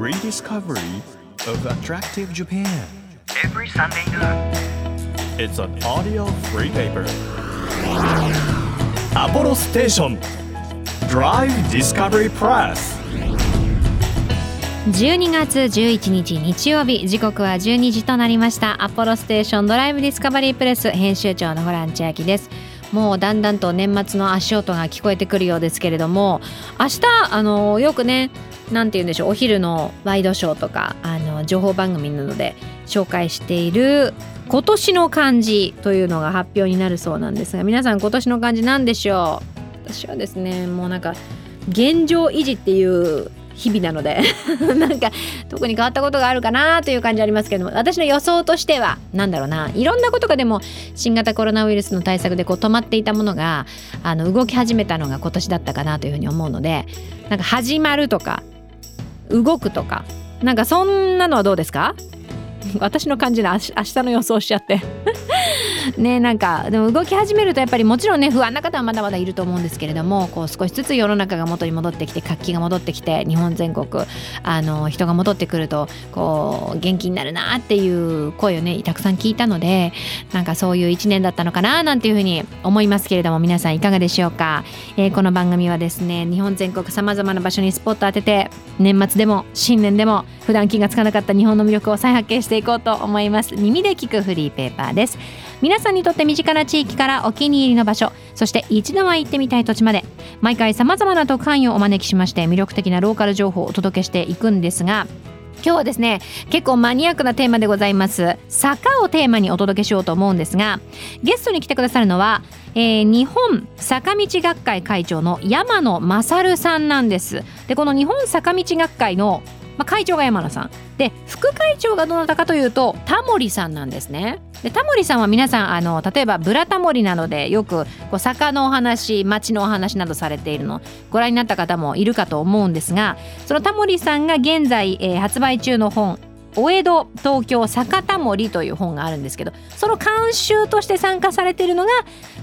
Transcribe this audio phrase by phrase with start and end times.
[0.00, 1.02] Rediscovery
[1.46, 2.64] of Attractive Japan.
[3.44, 4.56] Every Sunday night.
[5.38, 6.24] It's a audio
[6.54, 7.04] free paper.
[9.14, 10.18] アポロステーション
[11.10, 12.98] Drive Discovery Press.
[14.86, 18.82] 12月11日日曜日時刻は12時となりました。
[18.82, 22.48] アポロステーションドライブディスカバリープレス編集長のホラン千秋です。
[22.90, 26.40] もうだんだんと年末の足音が聞こえてくるようですけれども
[26.78, 28.30] 明日あのよくね
[28.72, 32.54] なんて言うんでしょうお昼のワイドショーとかあの情報番組などで
[32.86, 34.14] 紹介している
[34.48, 39.42] 今年の漢字というのが発表になるそうなんですが皆さん今年の漢字何でしょ
[39.86, 39.92] う？
[39.92, 41.14] 私はですねもうなんか
[41.68, 44.22] 現状維持っていう日々なので
[44.78, 45.10] なんか
[45.50, 50.60] 特に変わったことがあるかなという感じありますけども私の予想としてはなんだろうないろんなことがでも
[50.94, 53.66] 新型コロナウイルスの対策でこう止まっていたものが
[54.02, 56.86] あの動き始めたのが今年だったかなというふうに思うので
[57.28, 58.42] なんか始まるとか
[59.30, 60.04] 動くとか。
[60.42, 61.94] なんかそんなのはどうですか？
[62.80, 63.72] 私の感じで明日
[64.02, 64.80] の予想しちゃって。
[65.96, 74.04] ねなんかでも動き始めるとやっぱりもちろんね不安な方はまだまだいると思うんですけれどもこう少しずつ世の中が元に戻ってきて活気が戻ってきて日本全国
[74.42, 77.88] あの人が戻ってくるとこう元気になるなってい
[78.28, 79.92] う声をねたくさん聞いたので
[80.32, 84.64] なんかそういう一年だったのかななんていうふうに思いますけれども皆さんいかがでしょうか、
[84.96, 93.54] えーこの番組はですね日本全国さまざまな場所にスポット当てて年末でも新年でも普段気がつかなかった日本の魅力を再発見してしていこうと思います。
[93.54, 95.16] 耳で聞くフリーペーパーです。
[95.62, 100.04] 皆さんにとって身近な地域からお気に入りの場所そして一度は行ってみたい土地まで。
[100.40, 105.06] 毎回さまざまな特派員をお招きしまして魅力的なローカル情報をお届けしていくんですが
[105.56, 108.36] 今日はですね結構マニアックなテーマでございます。
[108.48, 110.80] 坂をテーマにお届けしようと思うんですが
[111.22, 112.42] ゲストに来てくださるのは、
[112.74, 117.44] えー日本坂道学会会長の山野勝さんなんです。
[117.68, 119.42] でこの日本坂道学会の
[119.80, 124.38] まあ、会長が山田さんで副会長がどなたかというとタモリさんなんですね。
[124.62, 136.18] でタモリさんは皆さんあの例えば「ブラタモリ」などでよくこう坂のお話町のお話などされているのご覧になった方もいるかと思うんですがそのタモリさんが現在、えー発売中の本
[136.56, 141.90] 「お江戸東京坂田森」という本があるんですけどその監修として参加されているのが、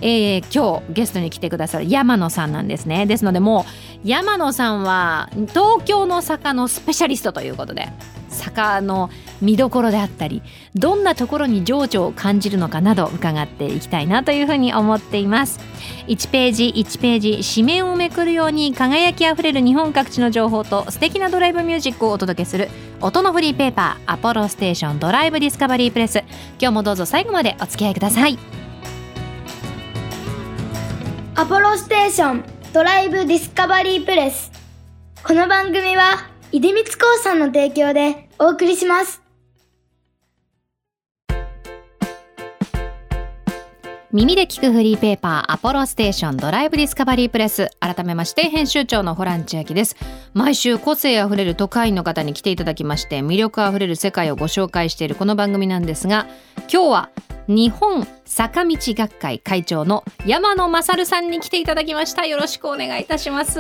[0.02, 3.06] えー今日ゲストに来てくださる山野さんなんですね。
[3.06, 3.66] ですのでも
[4.04, 7.90] う山野さんは東京の坂のスペシャリストということで
[8.38, 9.10] 坂の
[9.42, 10.42] 見どころであったり
[10.76, 15.60] どんなところに情緒を感じるのかなど伺っていきたいなというふうに思っています。
[16.08, 22.70] 1ページ1ページ紙面をめくるように輝きあふれる日本各地の情報と素敵なドライブミュージックをお届けする
[23.02, 26.20] 音のフリーペーパーアポロステーションドライブディスカバリープレス。
[26.60, 28.38] 今日もどうぞ最後までお付き合いください。
[31.36, 32.44] アポロステーション
[32.74, 34.52] ドライブディスカバリープレス。
[35.24, 39.22] この番組は出光興産の提供でお送りします。
[44.14, 47.70] 耳で聞くフリーペーパーアポロステーションドライブディスカバリープレス。
[47.82, 49.98] 改めまして編集長のホラン千秋です。
[50.34, 56.28] 毎週個性あふれる特派員の方に来ていただきまして魅力あふれる世界をご紹介しているこの番組なんですが
[56.72, 57.10] 今日は
[57.48, 62.26] 日本坂道学会会長の山野勝さんに来ていただきました。
[62.26, 63.60] よろしくお願いいたします。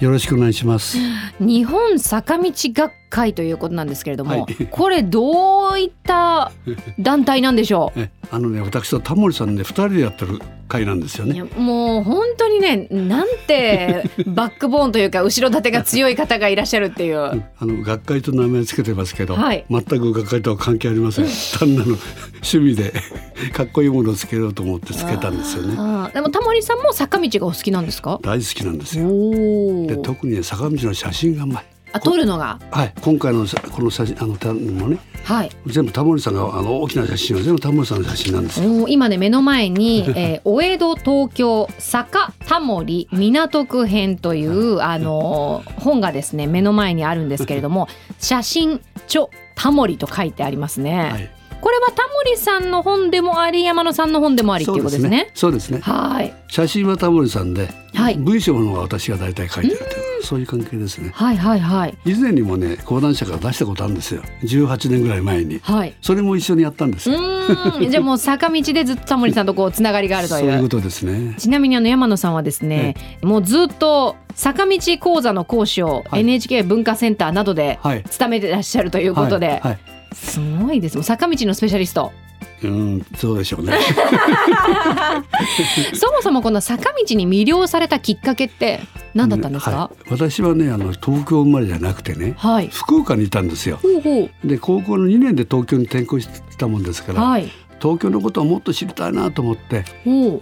[0.00, 0.98] よろしくお願いします。
[1.38, 4.66] 日本坂道学会ということなんですけれども、はい。
[4.70, 6.50] これどういった
[6.98, 8.00] 団体なんでしょう？
[8.02, 11.44] えあのね私とタモリさんで二人でやってる会なんですよね。
[11.56, 17.18] もう本当にねなんて バックボーンというか後ろ盾が強い方がいらっしゃるっていう。
[17.20, 19.64] うんあの学会と名前つけてますけど、はい。
[19.70, 21.26] 全く学会とは関係ありません。
[21.58, 21.96] 単なる
[22.42, 22.92] 趣味で
[23.50, 25.76] かっこいいものをつけようと思ってつけたんですよね。
[26.12, 28.18] でもタモリさんも坂道がお好きなんですか？
[28.22, 29.06] 大好きなんですよ。
[29.08, 31.64] おで特にね坂道の写真がうまい。
[31.92, 32.58] あ撮るのが？
[32.72, 38.88] はい今回のさこの写真あのたのねはい全部タモリさんがあの大きな写真は全部タモリさんの写真なんですよ。
[38.88, 51.30] 今ね目の前に、 えー、お江戸東京坂タモリ港区編というあのー本がですね目の前にあるんですけれども 写真著タモリと書いてありますね、はい。
[51.64, 55.30] これはタモリさんの本でもあり山野さんの本でもありっていうことですね。
[55.32, 55.78] そうですね。
[55.80, 56.34] はい。
[56.46, 58.16] 写真はタモリさんで、はい。
[58.16, 61.10] 文章の方は私が大体書いてるというそういう関係ですね。
[61.14, 61.96] はいはいはい。
[62.04, 64.20] 以前にもね講談社から出したことあるんですよ。
[64.42, 65.58] 18年ぐらい前に。
[65.60, 65.94] はい。
[66.02, 67.90] それも一緒にやったんですうん。
[67.90, 70.40] じゃあもう坂道でずっとタモリさんとこうつながりがあるという。
[70.40, 71.34] そういうことですね。
[71.38, 76.20] ちなみにあの山野さんはですね、もうずっと坂道講座の講師をはい。
[76.20, 78.04] NHK 文化センターなどではい。
[78.04, 79.60] 務めてらっしゃるということで、はい。
[79.60, 80.96] はいすごいです。
[80.96, 82.12] もう坂道のスペシャリスト。
[82.62, 83.74] うんそうでしょうね。
[85.94, 88.80] そもそもこの坂道に魅了されたきっかけって
[89.12, 90.10] 何だったんですか、はい。
[90.10, 93.78] 私はねあの東京生まれじゃなくてねはい、福岡にいたんですよ。
[93.82, 97.50] ほうほで高校の2年で東京に転校したもんですから、うはい
[97.84, 99.84] 東京のことをもっと知りたいなと思って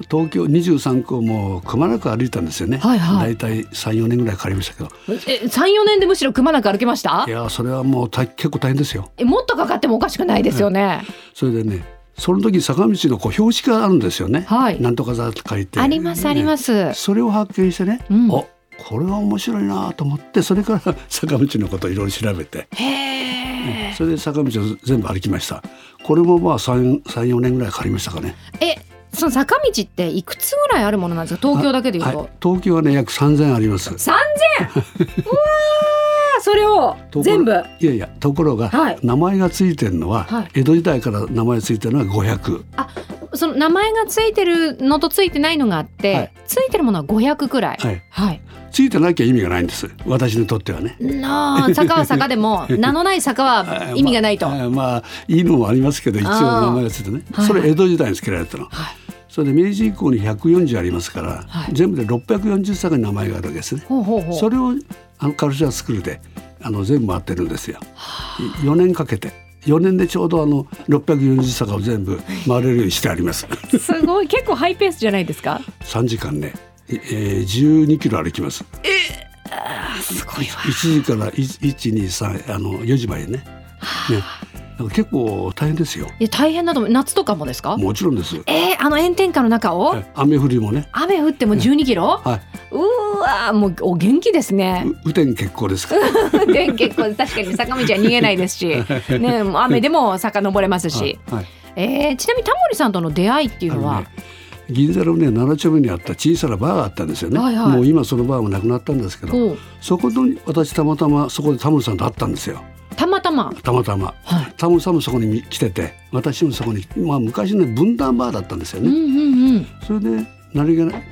[0.09, 3.35] 東京23区をもうくまなく歩いたんですよね、はいはい。
[3.35, 4.91] 大体34年ぐらいかかりましたけど。
[5.27, 7.25] え三四年でむしろくまなく歩けました？
[7.27, 9.11] いやそれはもう大結構大変ですよ。
[9.17, 11.03] えもっとかかってもおかしくないですよね、
[11.35, 11.85] それでね
[12.17, 14.81] その時坂道のこう標識があるんですよね、はい。
[14.81, 15.81] なんとか座って書いて。
[15.81, 18.31] ありますあります、それを発見してね、うん。
[18.31, 18.47] お
[18.88, 22.69] これは面白いなと思ってそれから 坂道のことをいろいろ調べて。
[22.71, 23.31] へえ
[23.97, 25.62] それで坂道を全部歩きました。
[26.05, 28.35] これもまあ34年ぐらいかかりましたかね。
[28.61, 28.76] え
[29.12, 31.49] その坂道っていくつぐらいあるものなんですか？
[31.49, 33.97] 東京だけでいうと、はい、東京はね約3000あります。
[33.99, 34.17] 三
[34.59, 34.67] 千？
[35.25, 37.53] うわーそれを全部？
[37.81, 38.99] いやいやところが、はい。
[39.03, 40.49] 名前がついてるのは、はい。
[40.55, 42.64] 江戸時代から名前ついてるのは500
[43.35, 46.32] その名前がついてるのとついてないのがあって、はい。
[46.47, 47.79] ついてるものは500くらい。
[47.79, 48.03] はい。
[48.11, 48.41] はい
[48.73, 49.89] ついてなきゃ意味がないんです。
[50.07, 50.97] 私にとってはね。
[51.01, 57.23] なあ坂は坂でも 名のない坂は 意味がないと、まあ、まあいいのもありますけど一応名前がついてね。
[57.33, 58.73] はいそれ江戸時代につけられたの、はい。
[59.29, 61.75] それで明治以降に140ありますから、はい。
[61.75, 63.83] 全部で640坂に名前があるわけですね。
[63.89, 64.39] ほうほうほう。
[64.39, 64.75] それを
[65.19, 66.21] あのカルチャースクールで
[66.63, 67.79] あの全部回ってるんですよ。
[68.63, 69.33] 4年かけて。
[69.67, 73.47] 4年でちょうどあの640坂を全部回れるようにしてあります。
[73.79, 74.27] すごい。
[74.27, 75.61] 結構ハイペースじゃないですか？
[75.85, 76.53] 3時間ね、
[76.94, 78.65] えー、12キロ歩きます。
[80.03, 80.53] すごいわ。
[80.65, 83.33] 1時から123あの4時までね。
[83.39, 83.44] ね。
[84.94, 86.06] 結構大変ですよ。
[86.19, 87.77] いや大変だと夏とかもですか？
[87.77, 88.37] もちろんです。
[88.47, 89.85] えー、あの炎天下の中を？
[89.91, 90.89] はい雨降りもね。
[90.93, 92.41] 雨降っても12キロ、は
[92.71, 94.85] うーわーもうお元気ですね。
[94.87, 95.87] いう雨天決行です。
[95.87, 98.67] からで結構確かに坂道は逃げないですし、
[99.21, 101.37] ね、雨でも遡れますし、はい。
[101.37, 101.47] はい。
[101.77, 104.06] えーちなみにタモリさんとの出会いっていうのは、ね
[104.73, 107.77] 銀座のね7丁目にあった小さなバーがあったんですよね、はいはい。
[107.77, 112.63] もう今そのバーもなくなったんですけどそこの私たまたまそこでタモリさんと会ったんですよ。
[112.97, 114.15] たまたま、たまたま。
[114.25, 119.67] はい、タモリさんもそこに来てて私もそこにまあ昔ね分断バーだったんですよね、うんうんうん。
[119.87, 121.03] それで何気ない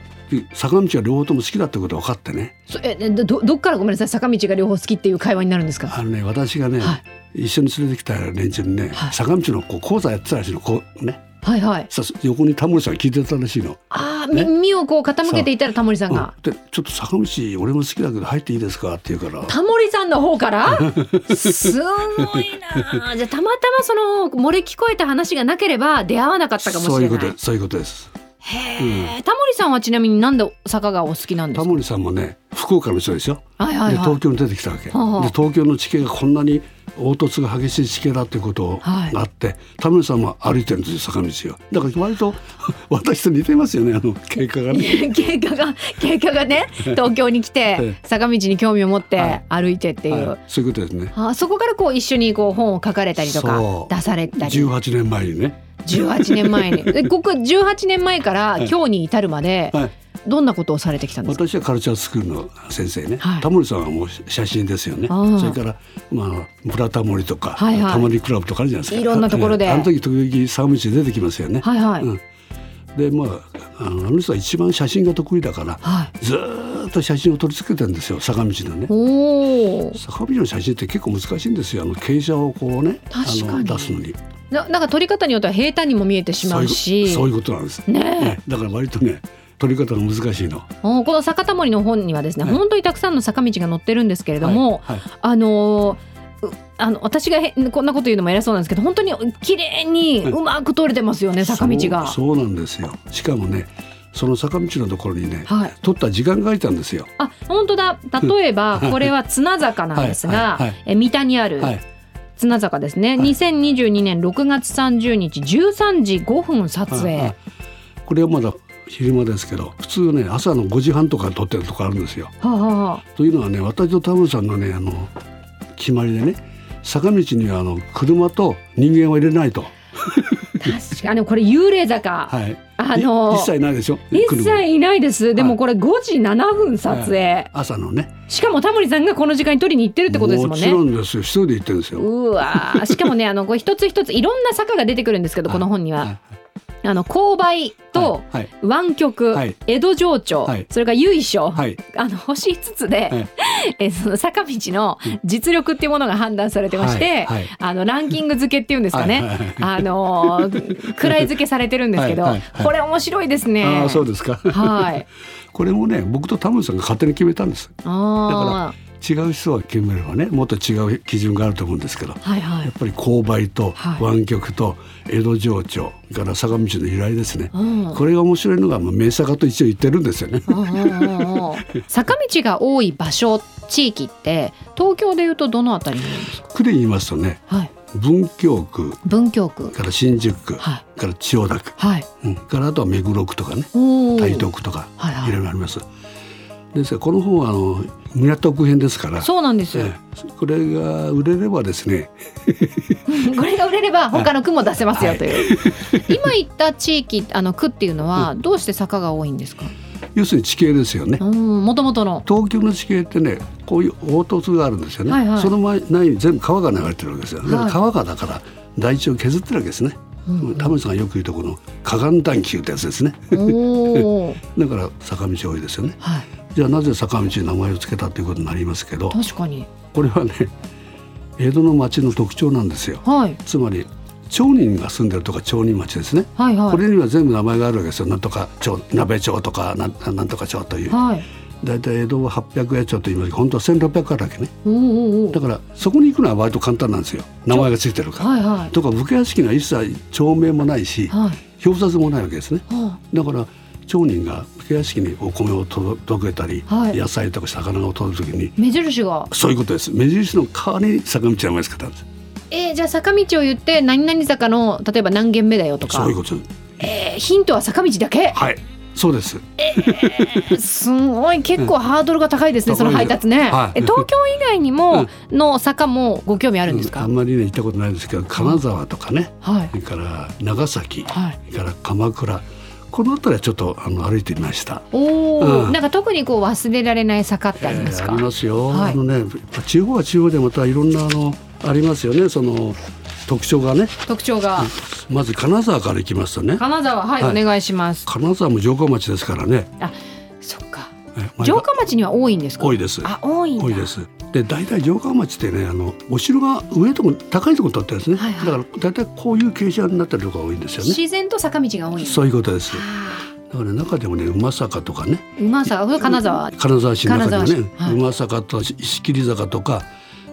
[0.54, 2.54] 坂道が両方とも好きだってことが分かってね。
[2.66, 4.08] そえどどどっからごめんなさい。
[4.08, 5.92] 坂道が両方好きっていう会話になるんですか？
[5.92, 7.00] あのね私がね、は
[7.34, 9.12] 一緒に連れてきた連中にね、はい。
[9.12, 10.60] 坂道のこう講座やってたらしいの。
[10.60, 11.86] こうねはいはい。
[11.88, 13.76] さ横にタモリさんが聞いてたらしいの。
[13.88, 14.44] あーね。
[14.44, 16.34] 耳をこう傾けていたらタモリさんが。
[16.36, 17.24] うんでちょっと坂道
[17.58, 19.44] 俺も好きだけど入っていいですかって言うから。
[19.46, 20.78] タモリさんの方から？
[21.34, 21.82] すごい
[22.60, 27.08] なあじゃあたまたまその漏れ聞こえた話がなければ出会わなかったかもしれない。
[27.08, 28.10] そういうことそういうことです。
[28.42, 31.62] へえ、タモリさんはちなみになんで坂がお好きなんですか？
[31.64, 33.92] タモリさんもね福岡の人でしょ、はいはいはい。
[33.92, 35.22] で東京に出てきたわけ、はあはあ。
[35.22, 36.62] で東京の地形がこんなに
[36.96, 39.12] 凹凸が激しい地形だっていうことはい。
[39.12, 41.58] があって、タモリさんも歩いてるんですよ坂道を。
[41.72, 42.34] だから割と
[42.90, 45.10] 私と似てますよねあの経過がね。
[45.14, 49.42] 経過が経過がね 東京に来てえ坂道に興味を持ってはい。
[49.48, 51.12] 歩いてっていう、はい、そういうことですね。
[51.16, 54.52] あそこからこう一緒にこう本を書かれたりとか出されたり。
[54.52, 56.82] 18年前にね、18年前に。
[56.84, 58.68] でここ18年前から はい。
[58.68, 59.90] 今日に至るまではい、
[60.26, 61.46] どんなことをされてきたんですか？
[61.46, 63.40] 私はカルチャースクールの先生ね、はい。
[63.40, 65.08] タモリさんはもう写真ですよね。
[65.08, 65.76] それから
[66.12, 67.92] まあブラタモリとか、はいはい。
[67.92, 69.00] タモリクラブとかあるじゃないですか。
[69.00, 69.68] いろんなところで。
[69.70, 72.20] あの時時々坂道で出てきますよね、はいはい、うん。
[72.96, 73.24] でま
[73.78, 76.24] ああのあの人は一番写真が得意だからはい。
[76.24, 79.92] ずーっと写真を撮り続けてるんですよ坂道のね。
[79.96, 84.14] 坂道の写真って結構難しいんですよあの傾斜をこうねあの出すのに。
[84.50, 87.14] ななんか撮り方によっては平坦にも見えてしまうし。
[87.14, 88.20] そういうことなんです、ねえ。
[88.20, 89.20] ねだから割とね
[89.60, 90.62] 撮り方が難しいの。
[90.82, 92.54] おこの坂田森の本にはですね、はい。
[92.54, 94.98] 本当にたくさんの坂道が載ってるんですけれども、はい。
[94.98, 95.10] はい。
[95.20, 96.10] あのー
[96.42, 99.12] うあの私がへこんなこと言うのも偉そうなんですけど本当に
[99.42, 100.32] 綺麗にはい。
[100.32, 102.06] うまく通れてますよね、坂道が。
[102.06, 102.94] そうなんですよ。
[103.10, 103.66] しかもね
[104.14, 107.06] その坂道のところにね、はい、撮った時間が書いたんですよ。
[107.18, 108.00] あ本当だ。
[108.22, 110.38] 例えばこれは綱坂なんですが、はい。
[110.38, 110.68] はい。
[110.68, 110.82] はい。
[110.86, 111.80] え三田にあるはい。
[112.38, 113.28] 綱坂ですね、はい。
[113.32, 117.20] 2022年6月30日13時5分撮影、はい。
[117.20, 117.34] はい。
[118.06, 118.54] これはまだ
[118.90, 122.28] 昼間ですけど普通ね朝の5時半とか撮ってるとこあるんですよ。
[122.40, 123.16] はあはあ。
[123.16, 124.92] というのはね私とタモリさんのねあの
[125.76, 126.34] 決まりでね
[126.82, 129.64] 坂道にはあの車と人間を入れないと、
[130.58, 131.24] 確かに。
[131.24, 133.98] これ幽霊坂、はい、あのい一切ないでしょ？
[134.10, 135.34] 一車切いないです。
[135.36, 138.12] でもこれ5時7分撮影、朝のね。
[138.28, 140.64] しかもタモリさんがこの時間に取りに行ってるってことですもんね。
[140.64, 141.22] ちろんですよ。
[141.22, 142.00] 一人で行ってるんですよ。
[142.00, 142.86] うわー。
[142.86, 146.18] しかもねあのこれ一つ一ついろんな坂が出てくるんですけどこの本には、はい
[146.82, 149.56] あの勾配とはい湾曲、はい。
[149.66, 150.66] 江戸情緒、はい。
[150.70, 151.76] それから由緒、はい。
[151.96, 153.28] あの星5つで、はい。
[153.78, 157.48] えその坂道の実力っていうものが判断されてまして、はいはい。
[157.58, 159.54] あのランキング付けっていうんですかね、はいはいはい。
[159.58, 160.50] あの
[160.96, 162.64] 位付けされてるんですけど、はいはいはい。
[162.64, 163.64] これ面白いですね。
[163.64, 164.34] ああそうですか。
[164.34, 165.06] はい。
[165.52, 167.70] これもね僕とタモリさんが勝手に決めたんです。
[167.84, 168.72] あ
[169.08, 172.12] 違う人が決めればねもっと違う基準があると思うんですけど。
[172.12, 172.72] あ、はいはいやっ。
[172.78, 174.76] ぱり勾配とはい湾曲と
[175.08, 177.50] 江戸情緒から坂道の由来ですね。
[177.54, 180.42] うんこれが面白いのがまあ名坂と一応言ってるんですよね。
[181.88, 186.48] 坂道が多い場所地域って東京でいうとどのあたりになるんですか？
[186.54, 187.70] 区で言いますとねはい。
[187.96, 189.70] 文京区文京区。
[189.70, 192.04] から新宿区、はいから千代田区、はい。
[192.24, 193.62] うん、からあとは目黒区とかね。
[194.18, 195.80] 台東区とかはいはいいろいろあります。
[196.74, 197.84] ですからこの本はあの
[198.14, 199.22] 港区編ですから。
[199.22, 199.86] そうなんですよ。
[199.86, 202.10] ええこれが売れればですね
[203.36, 205.58] これが売れれば 他の区も出せますよはいという。
[206.08, 209.64] 今言った地域あの区っていうのはどうして坂が多いんですか？
[210.14, 211.18] 要するに地形ですよね。
[211.20, 212.22] うん、もともとの。
[212.26, 218.40] 東京の地形ってねこういう凹凸があるんですよね、はいはいその前に全部川が流れてるわけですよだからはい川がだから
[218.78, 219.96] 大地を削ってるわけですね、
[220.28, 223.14] うんタモリさんがよく言うとこの河岸段丘ってやつですね。
[224.58, 226.39] だから坂道多いですよねはい。
[226.54, 229.66] じゃあなぜ坂道に名前を付けたということになりますけど確かに。
[229.94, 230.32] これはね
[231.38, 233.36] 江戸の町の特徴なんですよはい。
[233.46, 233.86] つまり
[234.28, 236.70] 町人が住んでるとか町人町ですねはいはい。
[236.72, 241.22] これには全部名前があるわけですよなんとか町鍋町とかなんなんとか町というはい。
[241.62, 248.30] 大体江戸は800や町と言いますけど本当は1600あるわけねおーおーおーだからそこに行くのは割と簡単なんですよ名前がついてるから。
[248.30, 248.70] はいはい。
[248.70, 251.66] とか武家屋敷には一切町名もないしはい。
[251.66, 253.46] 表札もないわけですねはだから
[253.90, 256.96] 町人が武家屋敷にお米を届けたり、はい。
[256.96, 259.26] 野菜とか魚を取る時にあ目印が。
[259.32, 259.90] そういうことです。
[259.92, 262.06] 目印の代わりに坂道の名前つけたんです。
[262.52, 265.94] えー、じゃあ坂道を言って何々坂の例えば何軒目だよとか。
[265.98, 266.36] そういうこと。
[266.78, 268.28] えーヒントは坂道だけ？
[268.28, 268.56] はい。
[268.94, 269.40] そうです。
[270.58, 273.78] すごい結構ハードルが高いですね、うんその配達ね、はい。
[273.78, 279.32] え東京以外にもの坂もご興味あるんですか、あんまりね行ったことないですけど金沢とかね。
[279.40, 279.68] はい。
[279.70, 281.02] それから長崎。
[281.04, 281.40] はい。
[281.50, 282.40] それから鎌倉
[283.00, 284.82] この辺りはちょっとあの歩いてみました。
[284.92, 285.72] おお、うん。
[285.72, 288.92] なんか特にこう忘れられない坂ってありますか、えーありますよ、はい。
[288.92, 289.24] あのね
[289.66, 291.32] 地方は地方でまたいろんなあの
[291.64, 292.28] ありますよね。
[292.28, 292.74] その
[293.26, 293.88] 特徴がね。
[294.06, 294.64] 特徴が。
[295.08, 296.58] まず金沢から行きますとね。
[296.58, 297.42] 金沢はい、はい。
[297.42, 298.04] お願いします。
[298.04, 299.66] 金沢も城下町ですからね。
[300.42, 300.90] そっか。
[301.42, 302.66] 城下町には多いんですか？
[302.66, 303.00] 多いです。
[303.02, 304.00] あ多い多いです
[304.32, 310.88] で大体城下町ってねあのお城が上とこ高いところに建ってるんですね、はいはいだから大体こういう傾斜になってるところが多いんですよね。
[310.88, 313.30] 自然と坂道が多いそういうことですあ。
[313.52, 315.18] だから中でもね馬坂とかね。
[315.36, 316.52] ー馬坂金沢。
[316.52, 317.94] 金沢市の中にはね、はい。
[317.94, 319.82] 馬坂と石切坂とか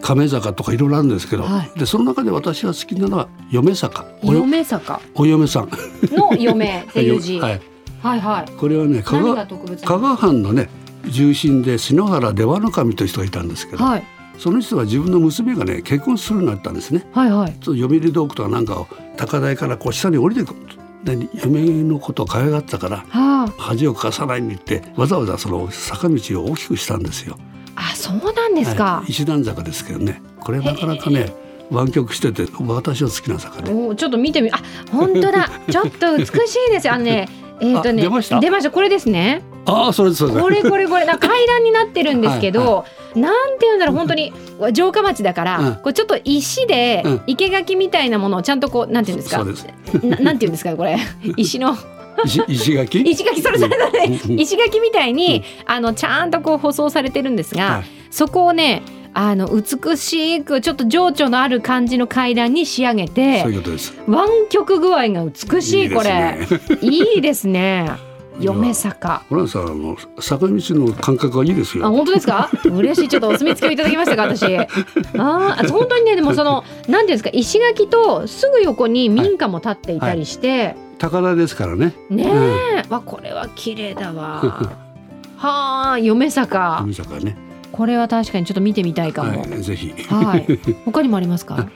[0.01, 1.79] 亀坂とかいろいろあるんですけど、はい。
[1.79, 4.05] でその中で私が好きなのは嫁坂。
[4.23, 5.01] 嫁坂。
[5.15, 5.69] お嫁さん。
[6.11, 8.51] の嫁っていう字ははいい、はい。
[8.51, 9.47] これはね加賀
[9.83, 10.69] 加賀藩のね
[11.09, 14.03] 重臣で篠原出羽守という人がいたんですけど、はい。
[14.37, 17.05] その人は自分の娘がね結婚するようになったんですね。
[17.11, 17.53] はいはい。
[17.53, 18.87] ちょっと読売道具とかなんかを
[19.17, 27.37] 高台からこう下に降りてくるで嫁のことを可愛がってたからは恥をかかさないにってわざわざその坂道を大きくしたんですよ。
[27.75, 29.11] ああそうなんですか、はい。
[29.11, 30.21] 石段坂ですけどね。
[30.39, 31.33] これなかなかね
[31.71, 33.71] 湾曲してて私は好きな坂ね。
[33.71, 34.57] おーちょっと見てみあ
[34.91, 35.49] 本当だ。
[35.69, 36.31] ちょっと美し
[36.69, 36.87] いです。
[36.87, 37.27] よあのね
[37.59, 38.39] えっ、とねあ出ました？
[38.39, 38.71] 出ました。
[38.71, 41.05] これですねああそれそれこれこれこれ。
[41.05, 44.31] な階段になってるんですけど、なんていうんだろう本当に
[44.73, 45.75] 城下町だから、うん。
[45.75, 47.21] こうちょっと石でうん。
[47.27, 49.43] 生垣みたいなものをちゃんとこうなんていうんですか？
[50.03, 50.97] ななんていうんですかねこれ？
[51.37, 51.75] 石の？
[52.25, 53.01] 石石垣？
[53.11, 54.05] 石垣それそれそれ。
[54.05, 57.83] うんうん石垣みたいに、あのちゃんとこう舗装されてるんですが、はい。
[58.09, 58.83] そこをね
[59.13, 63.43] あの美しくちょっと情緒のある感じの階段に仕上げて。
[64.07, 66.09] 湾曲具合が美しいこれ。
[66.09, 66.47] ね。
[66.81, 67.91] いいですね
[68.39, 69.23] 嫁坂。
[69.29, 71.91] ホランさんあの坂道の感覚はいいですあよ。
[71.91, 72.49] 本当ですか？
[72.65, 73.07] 嬉しい。
[73.07, 74.43] ちょっとお墨付きをいただきましたか私。
[75.17, 81.93] あー本当にねでもそのなんていうんですか石垣とすぐ横に民家も建っていたりして、高台ですからね。
[82.09, 84.41] ねえ、わこれは綺麗だわ。
[85.37, 86.81] はあ嫁坂。
[86.83, 87.37] 海坂ね。
[87.71, 89.41] これは確かにちょっと見てみたいかも。
[89.41, 89.93] はいぜひ。
[90.09, 91.67] はい、 他にもありますか？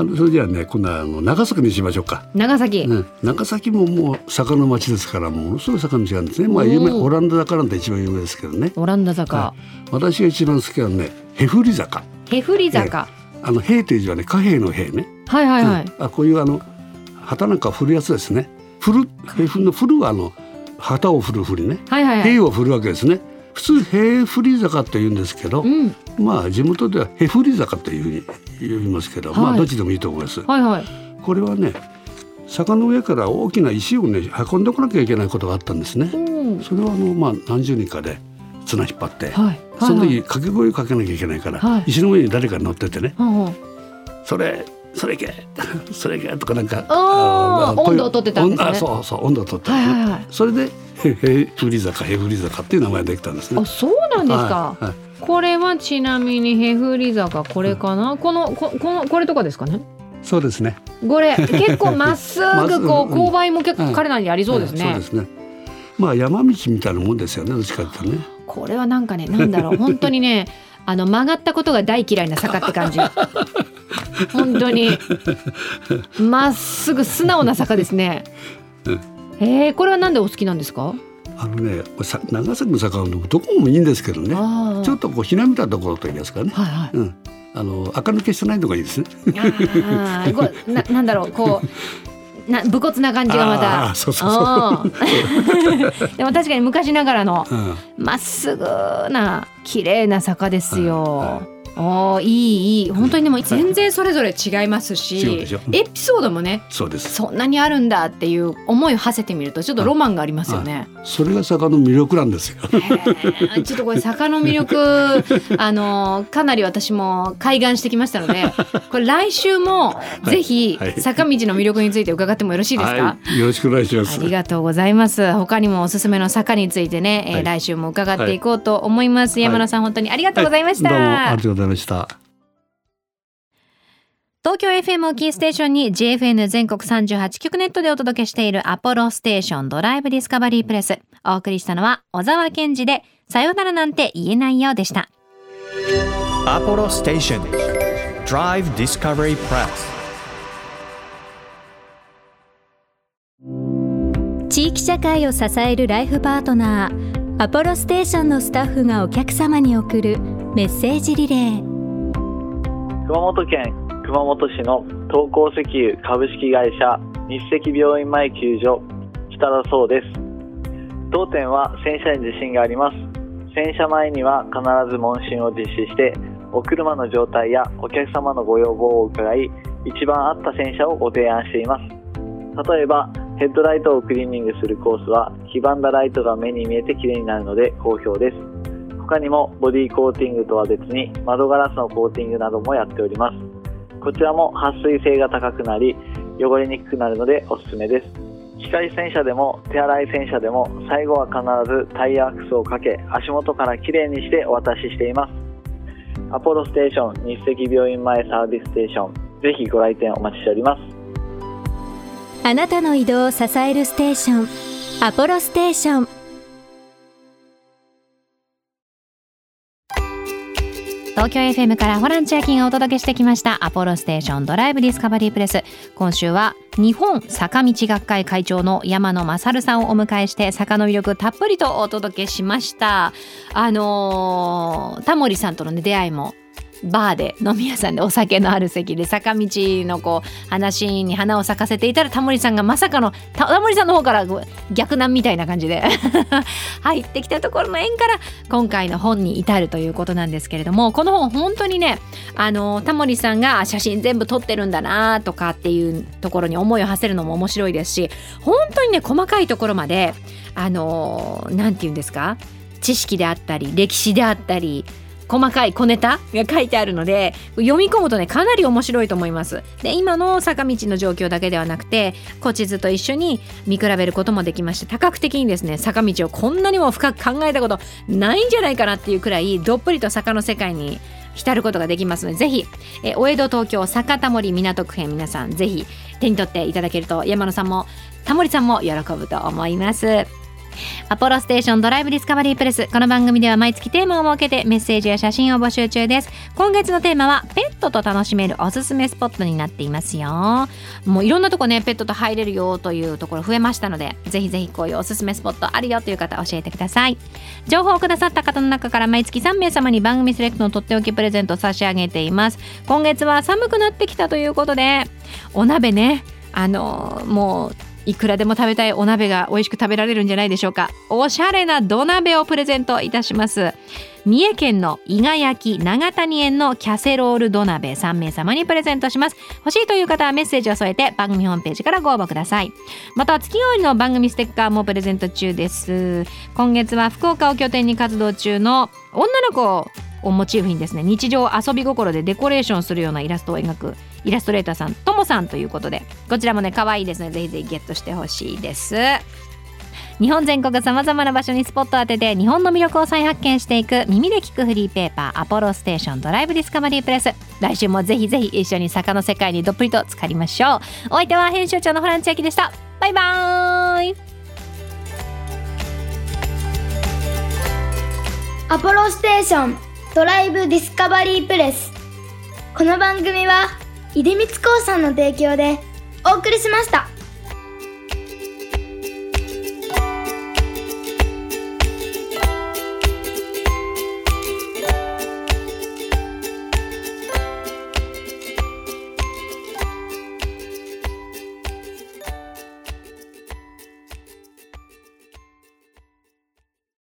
[0.00, 2.24] あのそれじゃあね今度はあの長崎にしましょうか。
[2.34, 6.48] 長崎、うん、長崎ももう坂の町ですからものすごい坂道があるんですね。
[6.48, 8.72] まあうん有名オランダ坂なんて一番有名ですけどね。
[8.76, 9.54] オランダ坂、は
[9.90, 12.02] 私が一番好きはねヘフリ坂。
[12.30, 13.08] ヘフリ坂、
[13.42, 15.06] あの兵という字はね貨幣の兵ね。
[15.26, 16.62] はいはいはい、うんあこういうあの
[17.20, 18.48] 旗なんか振るやつですね。
[18.78, 20.32] 振る兵符の振るはあの
[20.78, 21.78] 旗を振る振りね。
[21.90, 23.20] はいはいはい兵を振るわけですね。
[23.54, 25.94] 普通兵振り坂と言うんですけど、うん。
[26.18, 28.22] まあ地元ではヘフリ坂というふうに
[28.78, 29.54] 呼びますけど、まはい。
[29.54, 30.40] あどっちでもいいと思います。
[30.40, 30.84] はいはい。
[31.22, 31.72] これはね
[32.46, 36.10] 坂の上から大きな石をね運んでこなきゃいけないことがあったんですね。
[36.12, 36.62] うん。
[36.62, 38.18] それはあのまあ何十人かで
[38.66, 39.60] 綱引っ張って、はい。
[39.78, 40.08] そのはい。
[40.08, 41.84] 時掛け声をかけなきゃいけないから、はい。
[41.86, 43.14] 石の上に誰か乗っててね。
[43.18, 43.54] うんうん
[44.24, 44.64] 「それ
[45.00, 45.32] それいけ。
[45.92, 46.84] それいけ」とかなんか。
[46.88, 48.74] あーの温度を取ってたんですね。
[48.74, 50.26] そうそう温度を取って、はいはいはい。
[50.30, 53.60] それでへへふり坂へふり坂っていう名前ができたんですね。
[53.62, 53.64] あ。
[53.64, 54.94] そうなんですか、はいはい。
[55.20, 59.80] これはちなみにへふり坂これかな、このここのこれとかですかね？
[60.22, 60.76] そうですね。
[61.08, 65.26] これ結構まっすぐこう 勾配も結構彼らにありそうですね、はいそうですね。
[65.96, 67.52] まあ山道みたいなもんですよね。
[67.52, 68.18] どっちかってね。
[68.46, 69.76] これはなんかねなんだろう。
[69.78, 70.46] 本当にね
[70.86, 72.98] あの曲がったことが大嫌いな坂って感じ
[74.32, 74.90] 本当に
[76.18, 78.24] まっすぐ素直な坂ですね
[78.86, 79.00] うん
[79.40, 80.94] えー、これはなんでお好きなんですか？
[81.38, 84.34] あのね、さ長崎の坂はどこもいいんですけどね。
[84.84, 86.50] ちょっとこうひなびたところといいますかね。
[86.54, 87.14] はいはいうん。
[87.54, 89.06] あの垢抜けしてないのがいいですね。
[90.66, 91.66] ななんだろうこう
[92.48, 95.80] な武骨な感じがまた そうそうそううん
[96.16, 97.76] でも確かに昔ながらのうん。
[97.98, 101.04] まっすぐな綺麗な坂ですよ。
[101.18, 101.59] はい
[102.22, 107.12] いいい本当にでも全然それぞれ違いますし、違うでしょエピソードもねそうです。
[107.12, 110.88] そんなにあるんだっていう思いを馳せてみるとちょっとロマンがありますよね。
[111.04, 112.56] それが坂の魅力なんですよ。
[113.62, 115.24] ちょっとこれ坂の魅力
[115.58, 118.52] あのかなり私も開眼してきましたので
[118.90, 123.38] これ来週もぜひはい坂道の魅力について伺ってもよろしいですか、はい。
[123.38, 124.18] よろしくお願いします。
[124.20, 125.32] ありがとうございます。
[125.32, 129.40] 他にもおすすめの坂についてね、えーはい来週も伺っていこうと思います。
[129.40, 130.88] い山野さん、本当にありがとうございました。
[130.88, 131.69] どうもありがとうございました。
[134.42, 140.98] 東京 FM をキーステーションに JFN 全国38局ネットでお届けしているアポロステーションドライブディスカバリープレス。
[141.24, 145.10] お送りしたのは小沢健二でさよならなんて言えないようでした。
[146.46, 147.42] Apollo Station
[148.24, 149.68] Drive Discovery Press
[154.48, 160.18] 地域社会を支えるライフパートナーアポロステーションのスタッフがお客様に送る
[160.52, 161.62] メッセージリレー。
[163.06, 163.72] 熊本県
[164.04, 168.82] 熊本市の東光石油株式会社日赤病院前球場
[169.30, 170.06] 北田そうです。
[171.12, 172.96] 当店は洗車に自信があります。
[173.54, 174.58] 洗車前には必
[174.90, 176.12] ず問診を実施して
[176.52, 179.48] お車の状態やお客様のご要望を伺い
[179.84, 181.82] 一番合った洗車をご提案しています。
[182.68, 183.08] 例えば
[183.38, 188.59] ヘッドライトをクリーニングするコースは黄ばんだライトが目に見えて綺麗になるので好評です。
[189.10, 193.98] 他にもボディコーティングとは別に窓ガラスのコーティングなどもやっております。
[193.98, 195.96] こちらも撥水性が高くなり
[196.38, 198.06] 汚れにくくなるのでおすすめです。
[198.60, 205.32] 機械洗車でも手洗い洗車でも最後は必ずタイヤワックスをかけ足元からきれいにしてお渡ししています。
[206.32, 212.46] アポロステーション日赤病院前サービスステーションぜひご来店お待ちしております。
[212.46, 216.19] あなたの移動を支えるステーションアポロステーション。
[221.10, 225.62] 東京 FM からホラン千秋がお届けしてきましたアポロステーションドライブディスカバリープレス。
[225.94, 233.12] 今週は日本坂道学会会長の山野勝さんをお迎えして坂の魅力たっぷりとお届けしました。
[233.52, 236.34] あのータモリさんとの、出会いも
[236.84, 244.26] バーで飲み屋さんでお酒のある席で坂道のこう話に花を咲かせていたらタモリさんがまさかのタモリさんの方から
[244.72, 245.82] 逆難みたいな感じで
[246.82, 251.98] 入ってきたところの縁から今回の本に至るということなんですけれどもこの本本当にね
[252.36, 258.10] あのタモリさんが写真全部撮ってるんだなとかっていうところに思いを馳せるのも面白いですし
[258.42, 260.14] 本当にね細かいところまで
[260.54, 262.36] あのなんて言うんですか？
[262.80, 264.86] 知識であったり歴史であったり
[265.30, 269.62] 細かい小ネタが書いてあるので読み込むとねかなり面白いと思います。
[269.82, 280.98] で今の坂道の状況だけではなくて古地図と一緒に見比べることもできまして多角的にですね坂道をこんなにも深く考えたことないんじゃないかなっていうくらいどっぷりと坂の世界に
[281.34, 282.66] 浸ることができますのでぜひ
[283.04, 285.86] えお江戸東京坂田森港区編皆さんぜひ
[286.18, 287.86] 手に取っていただけると山野さんも
[288.24, 290.26] タモリさんも喜ぶと思います。
[291.08, 292.86] アポロステーションドライブディスカバリープレス。
[292.86, 296.30] この番組では毎月テーマを設けてメッセージや写真を募集中です。
[296.54, 300.68] 今月のテーマはペットと楽しめるおすすめスポットになっていますよ。
[301.04, 307.18] もういろんなとこねペットと入れるよというところ増えましたのでぜひぜひこういうおすすめスポットあるよという方教えてください。
[307.66, 312.58] 情報をくださった方の中から毎月3名様に番組セレクトのとっておきプレゼントを差し上げています。
[312.86, 315.04] 今月は寒くなってきたということで
[315.54, 320.90] お鍋ねあのもういくらでも食べたいお鍋が美味しく食べられるんじゃないでしょうか。
[321.08, 323.72] おしゃれな土鍋をプレゼントいたします。
[324.26, 329.36] 三重県の伊賀焼長谷園のキャセロール土鍋3名様にプレゼントします。
[329.58, 332.72] 欲しいという方はメッセージを添えて番組ホームページからご応募ください。
[333.16, 336.24] また月替わりの番組ステッカーもプレゼント中です。
[336.54, 339.90] 今月は福岡を拠点に活動中の女の子
[340.22, 348.96] をモチーフにですね日常遊び心でデコレーションするようなイラストを描くイラストレーターさんともさんということでこちらもね可愛いですねぜひぜひゲットしてほしいです。
[350.20, 357.32] 日本全国さまざまな場所にスポット当てて日本の魅力を再発見していく耳で聞くフリーペーパーアポロステーションドライブディスカバリープレス。
[357.58, 360.80] 来週もぜひぜひ一緒に坂の世界にどっぷりと浸かりましょう。
[361.08, 362.70] お相手は編集長のホラン千秋でした。
[363.00, 364.16] バイバーイ。
[368.68, 369.78] アポロステーション
[370.14, 371.90] ドライブディスカバリープレス。
[372.76, 373.79] この番組は
[374.14, 375.78] 出光興産の提供で
[376.24, 377.09] お送りしました。